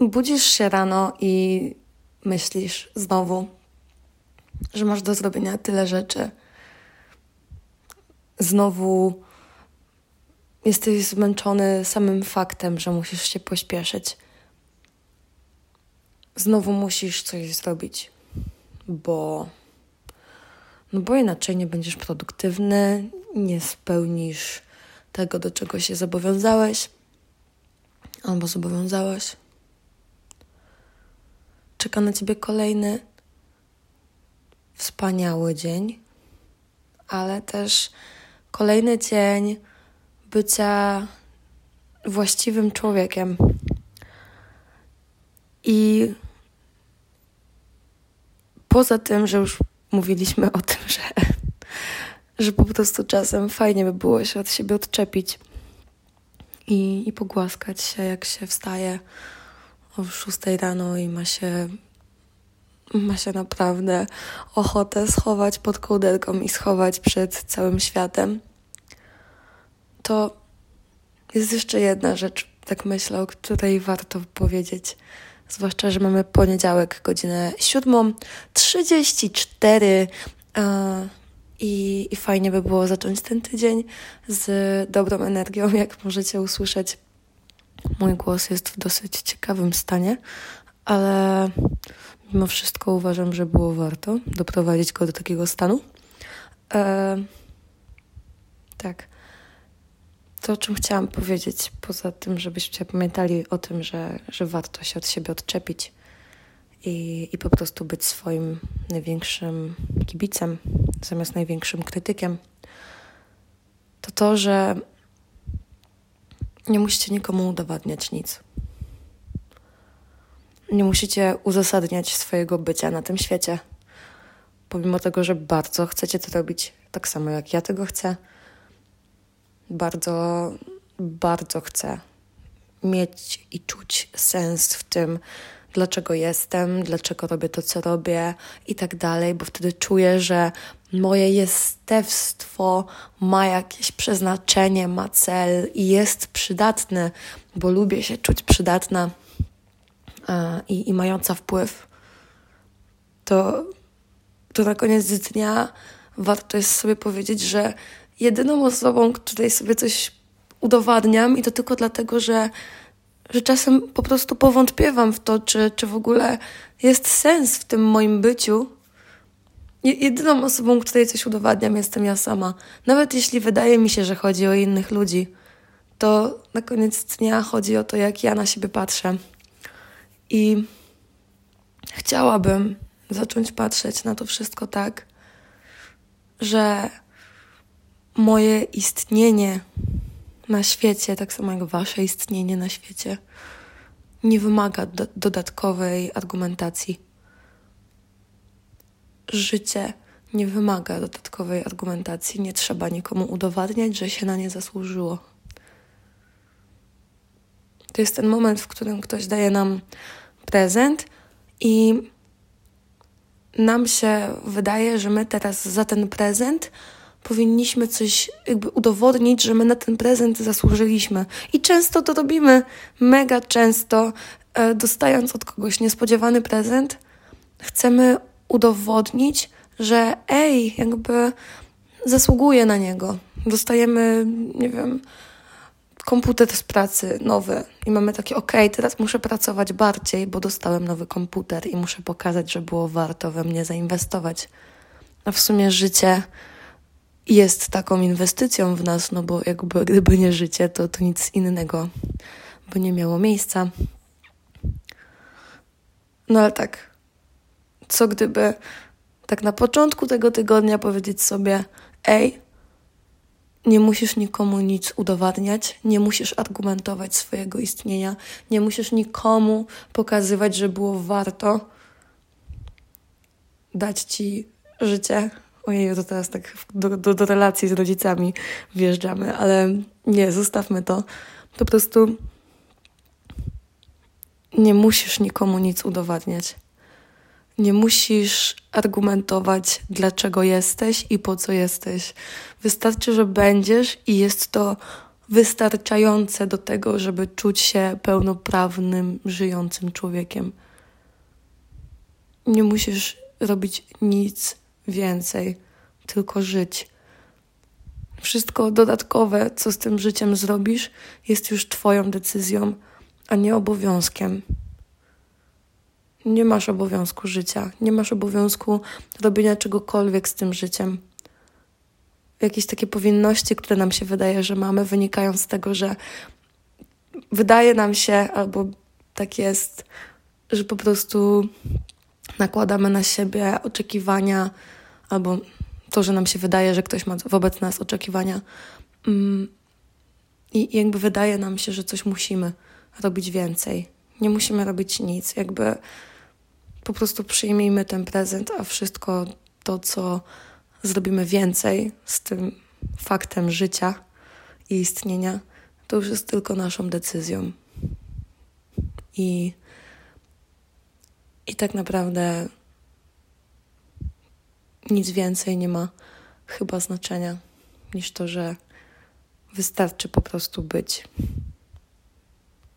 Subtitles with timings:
[0.00, 1.74] budzisz się rano i
[2.24, 3.48] myślisz znowu,
[4.74, 6.30] że masz do zrobienia tyle rzeczy.
[8.38, 9.22] Znowu
[10.64, 14.16] jesteś zmęczony samym faktem, że musisz się pośpieszyć.
[16.36, 18.10] Znowu musisz coś zrobić,
[18.88, 19.48] bo
[20.92, 24.62] no bo inaczej nie będziesz produktywny, nie spełnisz
[25.12, 26.90] tego, do czego się zobowiązałeś
[28.22, 29.36] albo zobowiązałaś.
[31.80, 32.98] Czeka na ciebie kolejny
[34.74, 36.00] wspaniały dzień,
[37.08, 37.90] ale też
[38.50, 39.56] kolejny dzień
[40.30, 41.06] bycia
[42.06, 43.36] właściwym człowiekiem.
[45.64, 46.12] I
[48.68, 49.58] poza tym, że już
[49.92, 51.24] mówiliśmy o tym, że,
[52.38, 55.38] że po prostu czasem fajnie by było się od siebie odczepić
[56.66, 58.98] i, i pogłaskać się, jak się wstaje
[59.96, 61.68] o 6 rano i ma się,
[62.94, 64.06] ma się naprawdę
[64.54, 68.40] ochotę schować pod kołderką i schować przed całym światem.
[70.02, 70.36] To
[71.34, 74.96] jest jeszcze jedna rzecz, tak myślę, o której warto powiedzieć.
[75.48, 80.06] Zwłaszcza, że mamy poniedziałek, godzinę 7.34
[81.60, 83.84] i, i fajnie by było zacząć ten tydzień
[84.28, 86.98] z dobrą energią, jak możecie usłyszeć.
[87.98, 90.16] Mój głos jest w dosyć ciekawym stanie,
[90.84, 91.48] ale
[92.32, 95.80] mimo wszystko uważam, że było warto doprowadzić go do takiego stanu.
[96.74, 97.16] E,
[98.76, 99.08] tak.
[100.40, 104.98] To, o czym chciałam powiedzieć, poza tym, żebyście pamiętali o tym, że, że warto się
[104.98, 105.92] od siebie odczepić
[106.84, 109.74] i, i po prostu być swoim największym
[110.06, 110.58] kibicem
[111.02, 112.38] zamiast największym krytykiem,
[114.00, 114.76] to to, że
[116.68, 118.40] nie musicie nikomu udowadniać nic.
[120.72, 123.58] Nie musicie uzasadniać swojego bycia na tym świecie.
[124.68, 128.16] Pomimo tego, że bardzo chcecie to robić, tak samo jak ja tego chcę,
[129.70, 130.52] bardzo,
[130.98, 132.00] bardzo chcę
[132.82, 135.18] mieć i czuć sens w tym,
[135.72, 138.34] dlaczego jestem, dlaczego robię to, co robię
[138.66, 140.52] i tak dalej, bo wtedy czuję, że
[140.92, 142.86] moje jestestwo
[143.20, 147.10] ma jakieś przeznaczenie, ma cel i jest przydatne,
[147.56, 149.10] bo lubię się czuć przydatna
[150.28, 151.86] e, i, i mająca wpływ.
[153.24, 153.64] To,
[154.52, 155.72] to na koniec dnia
[156.16, 157.74] warto jest sobie powiedzieć, że
[158.20, 160.12] jedyną osobą, której sobie coś
[160.60, 162.50] udowadniam, i to tylko dlatego, że
[163.30, 166.38] że czasem po prostu powątpiewam w to, czy, czy w ogóle
[166.82, 168.66] jest sens w tym moim byciu.
[169.84, 172.54] Jedyną osobą, której coś udowadniam, jestem ja sama.
[172.86, 175.26] Nawet jeśli wydaje mi się, że chodzi o innych ludzi,
[175.98, 179.16] to na koniec dnia chodzi o to, jak ja na siebie patrzę.
[180.30, 180.64] I
[181.92, 182.76] chciałabym
[183.10, 185.06] zacząć patrzeć na to wszystko tak,
[186.40, 186.90] że
[188.16, 189.60] moje istnienie
[190.48, 193.18] na świecie, tak samo jak wasze istnienie na świecie,
[194.24, 197.09] nie wymaga do dodatkowej argumentacji.
[199.32, 199.92] Życie
[200.34, 205.18] nie wymaga dodatkowej argumentacji, nie trzeba nikomu udowadniać, że się na nie zasłużyło.
[207.92, 209.80] To jest ten moment, w którym ktoś daje nam
[210.46, 211.06] prezent
[211.60, 212.02] i
[213.58, 216.70] nam się wydaje, że my teraz za ten prezent
[217.22, 221.26] powinniśmy coś jakby udowodnić, że my na ten prezent zasłużyliśmy.
[221.52, 222.62] I często to robimy,
[223.00, 224.12] mega często,
[224.54, 226.98] e, dostając od kogoś niespodziewany prezent,
[227.58, 228.16] chcemy
[228.50, 231.32] udowodnić, że ej, jakby
[232.06, 233.18] zasługuję na niego.
[233.46, 235.00] Dostajemy, nie wiem,
[236.04, 240.84] komputer z pracy nowy i mamy takie, okej, okay, teraz muszę pracować bardziej, bo dostałem
[240.84, 244.48] nowy komputer i muszę pokazać, że było warto we mnie zainwestować.
[245.24, 246.22] A w sumie życie
[247.26, 251.88] jest taką inwestycją w nas, no bo jakby gdyby nie życie, to, to nic innego
[252.72, 253.68] by nie miało miejsca.
[256.28, 256.89] No ale tak,
[257.90, 258.54] co gdyby
[259.26, 261.64] tak na początku tego tygodnia powiedzieć sobie:
[262.04, 262.38] Ej,
[263.66, 268.16] nie musisz nikomu nic udowadniać, nie musisz argumentować swojego istnienia,
[268.50, 271.60] nie musisz nikomu pokazywać, że było warto
[273.74, 274.48] dać ci
[274.80, 275.30] życie,
[275.62, 278.34] Ojej, to teraz tak do, do, do relacji z rodzicami
[278.74, 279.74] wjeżdżamy, ale
[280.06, 281.04] nie, zostawmy to.
[281.58, 282.16] Po prostu
[284.58, 286.54] nie musisz nikomu nic udowadniać.
[287.60, 292.14] Nie musisz argumentować, dlaczego jesteś i po co jesteś.
[292.62, 294.76] Wystarczy, że będziesz i jest to
[295.28, 300.52] wystarczające do tego, żeby czuć się pełnoprawnym, żyjącym człowiekiem.
[302.46, 304.56] Nie musisz robić nic
[304.88, 305.56] więcej,
[306.06, 306.88] tylko żyć.
[308.20, 310.90] Wszystko dodatkowe, co z tym życiem zrobisz,
[311.28, 312.74] jest już Twoją decyzją,
[313.28, 314.42] a nie obowiązkiem.
[316.24, 318.80] Nie masz obowiązku życia, nie masz obowiązku
[319.20, 320.98] robienia czegokolwiek z tym życiem.
[322.40, 325.96] Jakieś takie powinności, które nam się wydaje, że mamy, wynikają z tego, że
[327.32, 328.66] wydaje nam się, albo
[329.14, 329.84] tak jest,
[330.52, 331.48] że po prostu
[332.38, 334.50] nakładamy na siebie oczekiwania,
[335.08, 335.38] albo
[335.90, 338.40] to, że nam się wydaje, że ktoś ma wobec nas oczekiwania.
[339.06, 339.48] Mm,
[340.52, 342.52] I jakby wydaje nam się, że coś musimy
[343.00, 343.88] robić więcej.
[344.20, 345.36] Nie musimy robić nic.
[345.36, 345.76] Jakby
[346.90, 349.26] po prostu przyjmijmy ten prezent, a wszystko
[349.62, 350.20] to, co
[350.82, 352.60] zrobimy więcej z tym
[352.98, 353.94] faktem życia
[354.70, 355.40] i istnienia,
[355.86, 357.52] to już jest tylko naszą decyzją.
[359.16, 359.52] I,
[361.46, 362.48] i tak naprawdę
[364.90, 365.88] nic więcej nie ma
[366.46, 367.36] chyba znaczenia
[367.94, 368.56] niż to, że
[369.54, 371.04] wystarczy po prostu być.